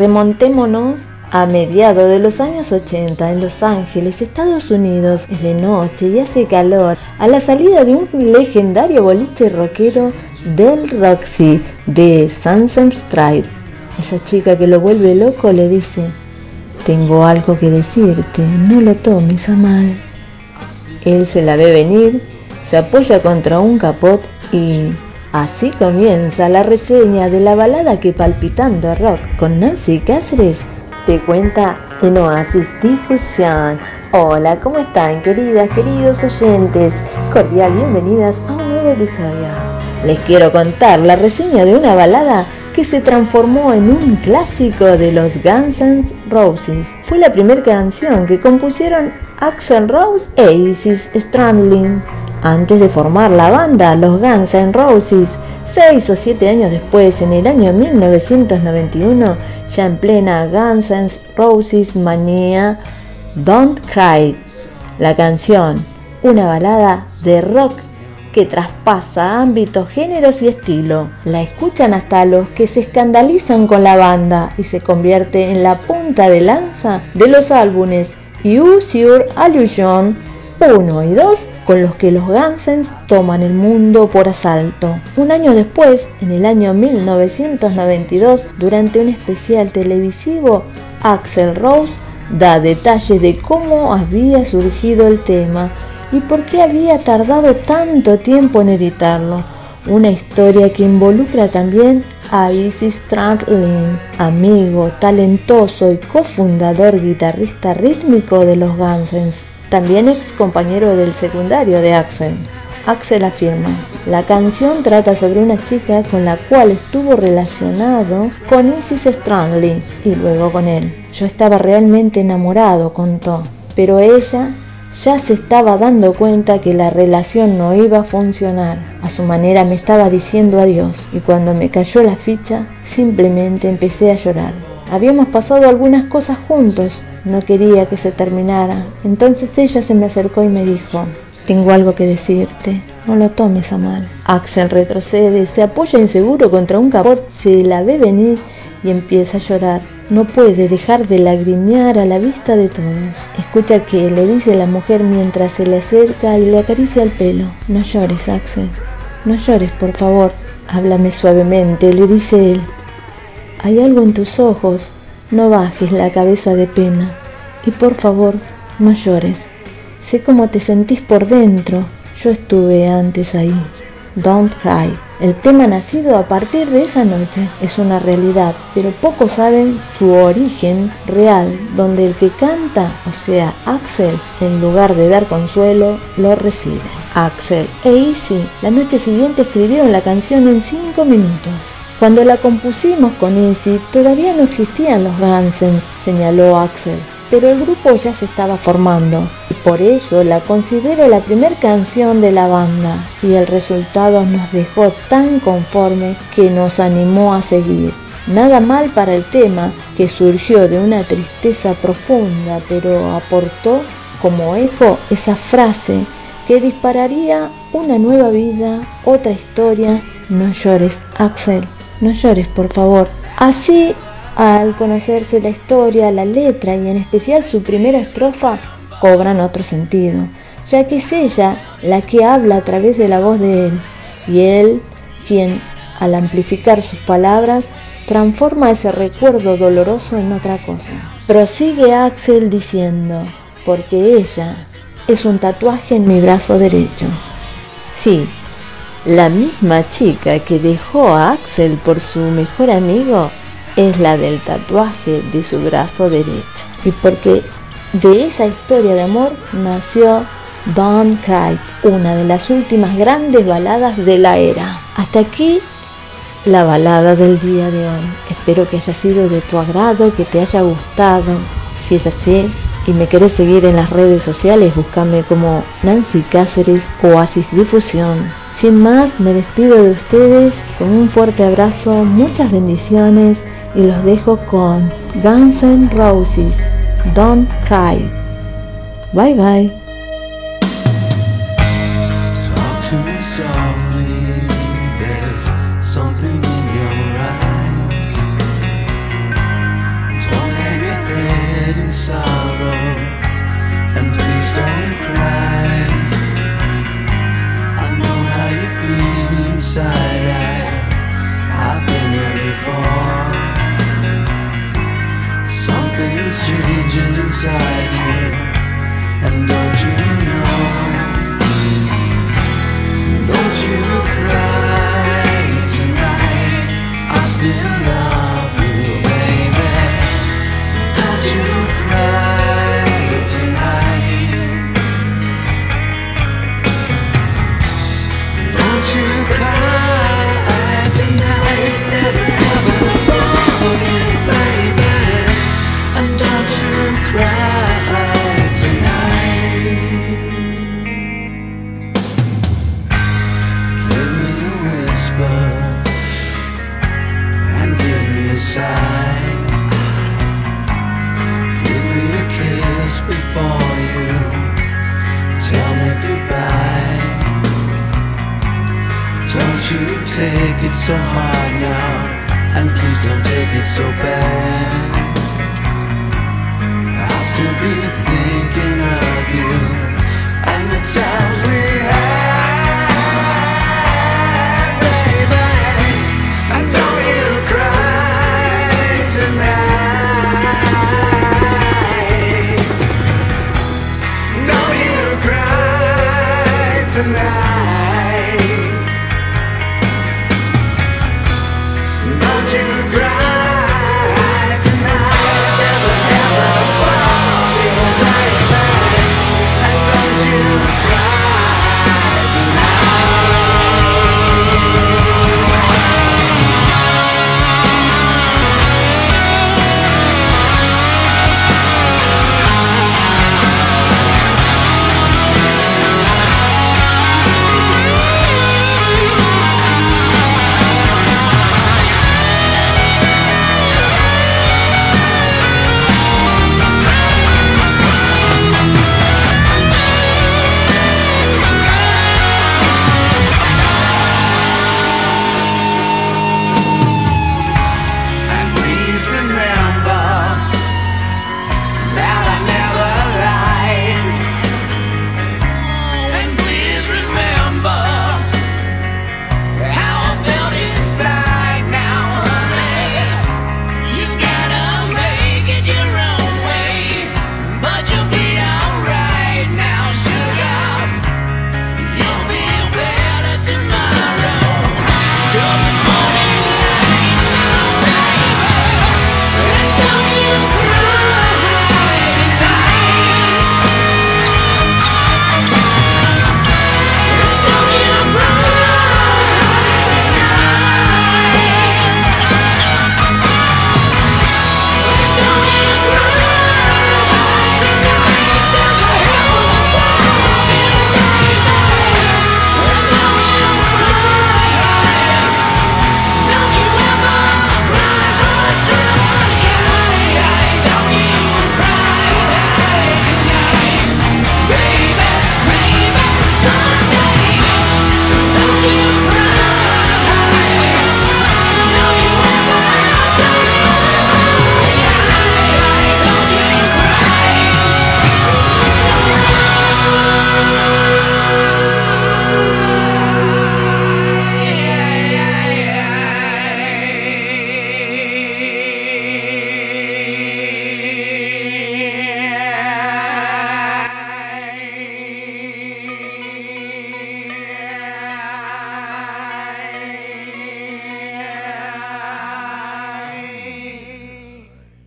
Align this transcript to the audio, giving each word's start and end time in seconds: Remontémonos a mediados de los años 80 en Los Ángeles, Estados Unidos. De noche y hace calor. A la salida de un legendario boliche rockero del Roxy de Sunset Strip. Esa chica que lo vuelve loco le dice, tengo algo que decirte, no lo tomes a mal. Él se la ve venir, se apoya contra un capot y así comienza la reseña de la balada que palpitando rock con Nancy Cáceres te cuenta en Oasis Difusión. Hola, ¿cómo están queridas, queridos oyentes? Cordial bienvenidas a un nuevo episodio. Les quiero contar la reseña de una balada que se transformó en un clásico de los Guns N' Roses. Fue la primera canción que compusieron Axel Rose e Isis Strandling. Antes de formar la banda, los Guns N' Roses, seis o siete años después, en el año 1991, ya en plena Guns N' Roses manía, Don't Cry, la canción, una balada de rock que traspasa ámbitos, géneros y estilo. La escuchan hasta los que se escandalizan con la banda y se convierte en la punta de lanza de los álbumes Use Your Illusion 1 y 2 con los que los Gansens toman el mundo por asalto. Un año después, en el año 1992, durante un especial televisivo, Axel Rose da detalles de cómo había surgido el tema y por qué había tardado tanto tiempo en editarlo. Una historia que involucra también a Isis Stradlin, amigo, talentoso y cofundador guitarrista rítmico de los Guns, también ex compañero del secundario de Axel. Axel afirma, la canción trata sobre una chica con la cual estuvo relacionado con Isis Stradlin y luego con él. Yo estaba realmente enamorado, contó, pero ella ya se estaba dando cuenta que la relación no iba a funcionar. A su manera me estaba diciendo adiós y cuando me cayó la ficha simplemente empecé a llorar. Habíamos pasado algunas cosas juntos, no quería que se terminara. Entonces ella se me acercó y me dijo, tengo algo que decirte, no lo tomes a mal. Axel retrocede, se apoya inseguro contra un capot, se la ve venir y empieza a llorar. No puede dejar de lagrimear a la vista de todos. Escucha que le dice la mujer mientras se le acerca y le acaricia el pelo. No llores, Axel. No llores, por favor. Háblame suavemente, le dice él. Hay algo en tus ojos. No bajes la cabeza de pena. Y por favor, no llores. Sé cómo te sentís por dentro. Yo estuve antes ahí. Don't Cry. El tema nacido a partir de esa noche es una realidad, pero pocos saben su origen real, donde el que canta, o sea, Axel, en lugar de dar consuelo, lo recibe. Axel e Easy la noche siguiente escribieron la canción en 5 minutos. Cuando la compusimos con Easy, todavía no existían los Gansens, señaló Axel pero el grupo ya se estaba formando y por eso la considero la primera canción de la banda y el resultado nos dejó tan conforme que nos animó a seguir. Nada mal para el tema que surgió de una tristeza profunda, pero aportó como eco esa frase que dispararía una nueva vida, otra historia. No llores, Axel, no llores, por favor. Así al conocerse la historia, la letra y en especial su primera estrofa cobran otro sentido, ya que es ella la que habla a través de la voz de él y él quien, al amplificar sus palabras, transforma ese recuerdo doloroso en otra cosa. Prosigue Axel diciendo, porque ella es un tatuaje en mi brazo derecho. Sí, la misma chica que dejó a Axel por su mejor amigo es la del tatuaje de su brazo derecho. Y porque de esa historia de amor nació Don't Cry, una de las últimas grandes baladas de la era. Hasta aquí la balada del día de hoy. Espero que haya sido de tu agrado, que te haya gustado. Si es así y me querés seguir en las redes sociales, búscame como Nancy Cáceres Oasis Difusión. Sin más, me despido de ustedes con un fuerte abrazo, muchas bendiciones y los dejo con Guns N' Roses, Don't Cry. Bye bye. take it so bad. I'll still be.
Remontémonos 0.00 0.98
a 1.30 1.44
mediados 1.44 2.08
de 2.08 2.20
los 2.20 2.40
años 2.40 2.72
80 2.72 3.32
en 3.32 3.40
Los 3.42 3.62
Ángeles, 3.62 4.22
Estados 4.22 4.70
Unidos. 4.70 5.26
De 5.42 5.52
noche 5.52 6.08
y 6.08 6.20
hace 6.20 6.46
calor. 6.46 6.96
A 7.18 7.28
la 7.28 7.38
salida 7.38 7.84
de 7.84 7.94
un 7.94 8.08
legendario 8.32 9.02
boliche 9.02 9.50
rockero 9.50 10.10
del 10.56 10.88
Roxy 10.88 11.60
de 11.84 12.30
Sunset 12.30 12.94
Strip. 12.94 13.44
Esa 13.98 14.24
chica 14.24 14.56
que 14.56 14.66
lo 14.66 14.80
vuelve 14.80 15.14
loco 15.14 15.52
le 15.52 15.68
dice, 15.68 16.06
tengo 16.86 17.26
algo 17.26 17.58
que 17.58 17.68
decirte, 17.68 18.40
no 18.70 18.80
lo 18.80 18.94
tomes 18.94 19.50
a 19.50 19.52
mal. 19.52 19.94
Él 21.04 21.26
se 21.26 21.42
la 21.42 21.56
ve 21.56 21.72
venir, 21.72 22.22
se 22.70 22.78
apoya 22.78 23.20
contra 23.20 23.60
un 23.60 23.78
capot 23.78 24.22
y 24.50 24.92
así 25.32 25.70
comienza 25.70 26.48
la 26.48 26.62
reseña 26.62 27.28
de 27.28 27.40
la 27.40 27.54
balada 27.54 28.00
que 28.00 28.12
palpitando 28.12 28.94
rock 28.94 29.20
con 29.38 29.60
Nancy 29.60 30.00
Cáceres 30.00 30.60
te 31.06 31.18
cuenta 31.20 31.78
en 32.02 32.18
Oasis 32.18 32.74
Difusión. 32.82 33.78
Hola, 34.12 34.58
¿cómo 34.60 34.78
están 34.78 35.22
queridas, 35.22 35.68
queridos 35.70 36.24
oyentes? 36.24 37.02
Cordial 37.32 37.72
bienvenidas 37.72 38.42
a 38.48 38.52
un 38.52 38.68
nuevo 38.68 38.90
episodio. 38.90 39.48
Les 40.04 40.20
quiero 40.22 40.50
contar 40.50 40.98
la 40.98 41.16
reseña 41.16 41.64
de 41.64 41.76
una 41.76 41.94
balada 41.94 42.46
que 42.74 42.84
se 42.84 43.00
transformó 43.00 43.72
en 43.72 43.90
un 43.90 44.16
clásico 44.16 44.84
de 44.84 45.12
los 45.12 45.32
Guns 45.42 45.80
N' 45.80 46.04
Roses. 46.28 46.86
Fue 47.04 47.18
la 47.18 47.32
primera 47.32 47.62
canción 47.62 48.26
que 48.26 48.40
compusieron 48.40 49.12
Axel 49.38 49.88
Rose 49.88 50.30
e 50.36 50.52
Isis 50.52 51.08
Strandling. 51.14 52.00
Antes 52.42 52.80
de 52.80 52.88
formar 52.88 53.30
la 53.30 53.50
banda, 53.50 53.94
los 53.94 54.18
Guns 54.18 54.54
N' 54.54 54.72
Roses, 54.72 55.28
seis 55.70 56.08
o 56.08 56.16
siete 56.16 56.48
años 56.48 56.70
después, 56.70 57.20
en 57.20 57.34
el 57.34 57.46
año 57.46 57.74
1991, 57.74 59.36
ya 59.68 59.84
en 59.84 59.98
plena 59.98 60.46
Guns 60.46 60.90
N' 60.90 61.10
Roses 61.36 61.94
manía, 61.96 62.78
Don't 63.34 63.78
Cry, 63.92 64.34
la 64.98 65.14
canción, 65.16 65.76
una 66.22 66.46
balada 66.46 67.06
de 67.24 67.42
rock 67.42 67.74
que 68.32 68.46
traspasa 68.46 69.42
ámbitos, 69.42 69.88
géneros 69.90 70.40
y 70.40 70.48
estilo. 70.48 71.10
La 71.24 71.42
escuchan 71.42 71.92
hasta 71.92 72.24
los 72.24 72.48
que 72.48 72.66
se 72.66 72.80
escandalizan 72.80 73.66
con 73.66 73.84
la 73.84 73.96
banda 73.96 74.48
y 74.56 74.64
se 74.64 74.80
convierte 74.80 75.50
en 75.50 75.62
la 75.62 75.74
punta 75.74 76.30
de 76.30 76.40
lanza 76.40 77.02
de 77.12 77.28
los 77.28 77.50
álbumes 77.50 78.12
Use 78.44 78.98
Your 78.98 79.26
Illusion 79.46 80.16
1 80.58 81.02
y 81.04 81.14
2 81.14 81.49
con 81.70 81.82
los 81.82 81.94
que 81.94 82.10
los 82.10 82.26
Gansens 82.26 82.88
toman 83.06 83.42
el 83.42 83.54
mundo 83.54 84.10
por 84.10 84.26
asalto. 84.26 84.98
Un 85.16 85.30
año 85.30 85.54
después, 85.54 86.08
en 86.20 86.32
el 86.32 86.44
año 86.44 86.74
1992, 86.74 88.44
durante 88.58 88.98
un 88.98 89.10
especial 89.10 89.70
televisivo, 89.70 90.64
Axel 91.00 91.54
Rose 91.54 91.92
da 92.36 92.58
detalles 92.58 93.22
de 93.22 93.38
cómo 93.38 93.94
había 93.94 94.44
surgido 94.44 95.06
el 95.06 95.22
tema 95.22 95.70
y 96.10 96.18
por 96.18 96.42
qué 96.46 96.60
había 96.60 96.98
tardado 96.98 97.54
tanto 97.54 98.18
tiempo 98.18 98.62
en 98.62 98.70
editarlo. 98.70 99.44
Una 99.86 100.10
historia 100.10 100.72
que 100.72 100.82
involucra 100.82 101.46
también 101.46 102.02
a 102.32 102.50
Isis 102.50 102.96
Stradlin, 102.96 103.96
amigo, 104.18 104.90
talentoso 104.98 105.92
y 105.92 105.98
cofundador 105.98 107.00
guitarrista 107.00 107.74
rítmico 107.74 108.44
de 108.44 108.56
los 108.56 108.76
Guns, 108.76 109.44
también 109.70 110.08
ex 110.08 110.32
compañero 110.32 110.96
del 110.96 111.14
secundario 111.14 111.80
de 111.80 111.94
Axel. 111.94 112.34
Axel 112.86 113.24
afirma, 113.24 113.68
la 114.06 114.22
canción 114.24 114.82
trata 114.82 115.14
sobre 115.14 115.40
una 115.40 115.56
chica 115.56 116.02
con 116.10 116.24
la 116.24 116.36
cual 116.36 116.72
estuvo 116.72 117.14
relacionado 117.14 118.30
con 118.48 118.76
Isis 118.78 119.02
Stradlin 119.02 119.80
y 120.04 120.14
luego 120.14 120.50
con 120.50 120.66
él. 120.66 120.92
Yo 121.14 121.24
estaba 121.24 121.58
realmente 121.58 122.20
enamorado, 122.20 122.92
contó, 122.92 123.44
pero 123.76 124.00
ella 124.00 124.50
ya 125.04 125.18
se 125.18 125.34
estaba 125.34 125.78
dando 125.78 126.14
cuenta 126.14 126.60
que 126.60 126.74
la 126.74 126.90
relación 126.90 127.56
no 127.56 127.74
iba 127.74 127.98
a 127.98 128.04
funcionar. 128.04 128.78
A 129.02 129.08
su 129.08 129.22
manera 129.22 129.64
me 129.64 129.74
estaba 129.74 130.10
diciendo 130.10 130.60
adiós 130.60 130.96
y 131.12 131.20
cuando 131.20 131.54
me 131.54 131.70
cayó 131.70 132.02
la 132.02 132.16
ficha 132.16 132.66
simplemente 132.84 133.68
empecé 133.68 134.10
a 134.10 134.16
llorar. 134.16 134.52
Habíamos 134.90 135.28
pasado 135.28 135.68
algunas 135.68 136.06
cosas 136.06 136.38
juntos, 136.48 136.92
no 137.24 137.40
quería 137.40 137.86
que 137.86 137.96
se 137.96 138.12
terminara. 138.12 138.76
Entonces 139.04 139.50
ella 139.56 139.82
se 139.82 139.94
me 139.94 140.06
acercó 140.06 140.42
y 140.42 140.48
me 140.48 140.64
dijo, 140.64 141.04
tengo 141.46 141.72
algo 141.72 141.94
que 141.94 142.06
decirte, 142.06 142.80
no 143.06 143.16
lo 143.16 143.30
tomes 143.30 143.72
a 143.72 143.78
mal. 143.78 144.08
Axel 144.24 144.70
retrocede, 144.70 145.46
se 145.46 145.62
apoya 145.62 145.98
inseguro 145.98 146.50
contra 146.50 146.78
un 146.78 146.90
capot, 146.90 147.28
se 147.30 147.62
la 147.62 147.82
ve 147.82 147.98
venir 147.98 148.38
y 148.82 148.90
empieza 148.90 149.38
a 149.38 149.40
llorar. 149.40 149.80
No 150.10 150.26
puede 150.26 150.68
dejar 150.68 151.06
de 151.06 151.18
lagrimear 151.18 151.98
a 151.98 152.04
la 152.04 152.18
vista 152.18 152.56
de 152.56 152.68
todos. 152.68 153.14
Escucha 153.38 153.80
que 153.84 154.10
le 154.10 154.26
dice 154.26 154.56
la 154.56 154.66
mujer 154.66 155.02
mientras 155.02 155.52
se 155.52 155.66
le 155.66 155.78
acerca 155.78 156.38
y 156.38 156.46
le 156.46 156.58
acaricia 156.58 157.02
el 157.02 157.10
pelo. 157.10 157.46
No 157.68 157.82
llores, 157.82 158.28
Axel. 158.28 158.68
No 159.24 159.36
llores, 159.36 159.70
por 159.72 159.92
favor. 159.92 160.32
Háblame 160.68 161.12
suavemente, 161.12 161.92
le 161.92 162.06
dice 162.06 162.52
él. 162.52 162.60
Hay 163.62 163.80
algo 163.80 164.02
en 164.02 164.14
tus 164.14 164.38
ojos. 164.40 164.92
No 165.30 165.48
bajes 165.48 165.92
la 165.92 166.10
cabeza 166.10 166.54
de 166.54 166.66
pena. 166.66 167.12
Y 167.64 167.70
por 167.70 167.94
favor, 167.94 168.34
no 168.78 168.92
llores. 168.92 169.38
Sé 170.02 170.22
cómo 170.22 170.48
te 170.48 170.58
sentís 170.58 171.00
por 171.00 171.26
dentro. 171.26 171.84
Yo 172.22 172.30
estuve 172.30 172.88
antes 172.88 173.34
ahí. 173.34 173.54
Don't 174.16 174.52
Cry. 174.62 174.92
El 175.20 175.34
tema 175.34 175.68
nacido 175.68 176.16
a 176.16 176.26
partir 176.26 176.68
de 176.68 176.82
esa 176.82 177.04
noche 177.04 177.46
es 177.62 177.78
una 177.78 178.00
realidad, 178.00 178.54
pero 178.74 178.90
pocos 178.90 179.32
saben 179.32 179.78
su 179.98 180.10
origen 180.10 180.90
real, 181.06 181.56
donde 181.76 182.06
el 182.06 182.14
que 182.14 182.30
canta, 182.30 182.90
o 183.06 183.12
sea, 183.12 183.54
Axel, 183.66 184.18
en 184.40 184.60
lugar 184.60 184.96
de 184.96 185.08
dar 185.08 185.26
consuelo, 185.26 185.98
lo 186.16 186.34
recibe. 186.34 186.80
Axel 187.14 187.68
e 187.84 187.90
Easy 187.90 188.44
la 188.62 188.70
noche 188.70 188.98
siguiente 188.98 189.42
escribieron 189.42 189.92
la 189.92 190.00
canción 190.00 190.48
en 190.48 190.60
5 190.60 191.04
minutos. 191.04 191.79
Cuando 192.00 192.24
la 192.24 192.38
compusimos 192.38 193.12
con 193.20 193.36
Easy, 193.36 193.78
todavía 193.92 194.34
no 194.34 194.42
existían 194.42 195.04
los 195.04 195.20
Gansens, 195.20 195.84
señaló 196.02 196.58
Axel 196.58 196.98
pero 197.30 197.48
el 197.48 197.60
grupo 197.60 197.94
ya 197.94 198.12
se 198.12 198.24
estaba 198.24 198.56
formando 198.56 199.28
y 199.48 199.54
por 199.54 199.80
eso 199.80 200.24
la 200.24 200.40
considero 200.40 201.06
la 201.06 201.20
primera 201.20 201.54
canción 201.56 202.20
de 202.20 202.32
la 202.32 202.48
banda 202.48 203.08
y 203.22 203.34
el 203.34 203.46
resultado 203.46 204.24
nos 204.24 204.50
dejó 204.52 204.92
tan 205.08 205.38
conforme 205.38 206.16
que 206.34 206.50
nos 206.50 206.80
animó 206.80 207.32
a 207.32 207.40
seguir. 207.40 207.94
Nada 208.26 208.60
mal 208.60 208.90
para 208.90 209.14
el 209.14 209.24
tema 209.24 209.72
que 209.96 210.08
surgió 210.08 210.68
de 210.68 210.78
una 210.78 211.04
tristeza 211.04 211.72
profunda, 211.74 212.60
pero 212.68 213.12
aportó 213.12 213.82
como 214.20 214.56
eco 214.56 214.98
esa 215.08 215.36
frase 215.36 216.04
que 216.46 216.60
dispararía 216.60 217.50
una 217.72 217.96
nueva 217.98 218.30
vida, 218.30 218.80
otra 219.04 219.32
historia. 219.32 220.02
No 220.28 220.52
llores, 220.52 221.00
Axel, 221.16 221.66
no 222.00 222.12
llores, 222.12 222.48
por 222.48 222.72
favor. 222.72 223.08
Así 223.36 223.94
al 224.36 224.76
conocerse 224.76 225.40
la 225.40 225.50
historia, 225.50 226.10
la 226.10 226.24
letra 226.24 226.74
y 226.76 226.88
en 226.88 226.96
especial 226.96 227.44
su 227.44 227.62
primera 227.62 227.98
estrofa 227.98 228.58
cobran 229.00 229.40
otro 229.40 229.62
sentido, 229.62 230.26
ya 230.66 230.86
que 230.86 230.96
es 230.96 231.12
ella 231.12 231.54
la 231.82 232.00
que 232.00 232.24
habla 232.24 232.56
a 232.56 232.64
través 232.64 232.96
de 232.96 233.08
la 233.08 233.20
voz 233.20 233.40
de 233.40 233.66
él 233.66 233.80
y 234.26 234.40
él 234.40 234.82
quien, 235.26 235.60
al 235.98 236.14
amplificar 236.14 236.80
sus 236.82 236.98
palabras, 237.00 237.66
transforma 238.06 238.70
ese 238.70 238.90
recuerdo 238.92 239.56
doloroso 239.56 240.16
en 240.16 240.32
otra 240.32 240.58
cosa. 240.58 240.90
Prosigue 241.26 241.94
Axel 241.94 242.50
diciendo, 242.50 243.22
porque 243.64 244.16
ella 244.16 244.56
es 245.06 245.24
un 245.24 245.38
tatuaje 245.38 245.96
en 245.96 246.08
mi 246.08 246.20
brazo 246.20 246.58
derecho. 246.58 247.06
Sí, 247.96 248.26
la 249.04 249.28
misma 249.28 249.88
chica 249.90 250.38
que 250.40 250.58
dejó 250.58 251.08
a 251.08 251.32
Axel 251.32 251.78
por 251.84 252.00
su 252.00 252.20
mejor 252.20 252.70
amigo 252.70 253.30
es 253.76 253.98
la 253.98 254.16
del 254.16 254.40
tatuaje 254.40 255.22
de 255.32 255.42
su 255.42 255.58
brazo 255.60 256.10
derecho. 256.10 256.64
Y 256.84 256.90
porque 256.90 257.42
de 257.94 258.26
esa 258.26 258.46
historia 258.46 258.94
de 258.94 259.02
amor 259.02 259.32
nació 259.52 260.24
Don't 260.74 261.18
Cry, 261.24 261.58
una 261.82 262.14
de 262.14 262.24
las 262.24 262.50
últimas 262.50 262.96
grandes 262.96 263.46
baladas 263.46 263.96
de 263.96 264.18
la 264.18 264.36
era. 264.36 264.80
Hasta 264.96 265.20
aquí 265.20 265.60
la 266.44 266.64
balada 266.64 267.16
del 267.16 267.40
día 267.40 267.70
de 267.70 267.88
hoy. 267.88 268.00
Espero 268.30 268.68
que 268.68 268.76
haya 268.76 268.94
sido 268.94 269.28
de 269.28 269.40
tu 269.40 269.58
agrado, 269.58 270.14
que 270.14 270.24
te 270.24 270.40
haya 270.40 270.60
gustado. 270.60 271.38
Si 271.88 271.94
es 271.94 272.06
así 272.06 272.50
y 272.86 272.92
me 272.92 273.06
querés 273.06 273.32
seguir 273.32 273.64
en 273.64 273.76
las 273.76 273.90
redes 273.90 274.22
sociales, 274.22 274.74
búscame 274.74 275.22
como 275.22 275.64
Nancy 275.82 276.22
Cáceres 276.30 276.86
Oasis 277.02 277.46
Difusión. 277.52 278.28
Sin 278.60 278.82
más, 278.82 279.18
me 279.18 279.32
despido 279.32 279.82
de 279.82 279.90
ustedes 279.92 280.52
con 280.78 280.90
un 280.90 281.08
fuerte 281.08 281.44
abrazo, 281.44 282.04
muchas 282.04 282.52
bendiciones 282.52 283.42
y 283.74 283.84
los 283.84 284.04
dejo 284.04 284.36
con 284.50 284.92
Guns 285.22 285.62
N' 285.62 285.88
Roses, 285.94 286.58
Don't 287.14 287.48
Cry. 287.66 288.06
Bye 289.14 289.34
bye. 289.34 289.79
take 373.24 373.54
it 373.54 373.68
so 373.70 373.82
bad. 374.02 375.16
I'll 376.96 377.24
still 377.32 378.04
be. 378.04 378.09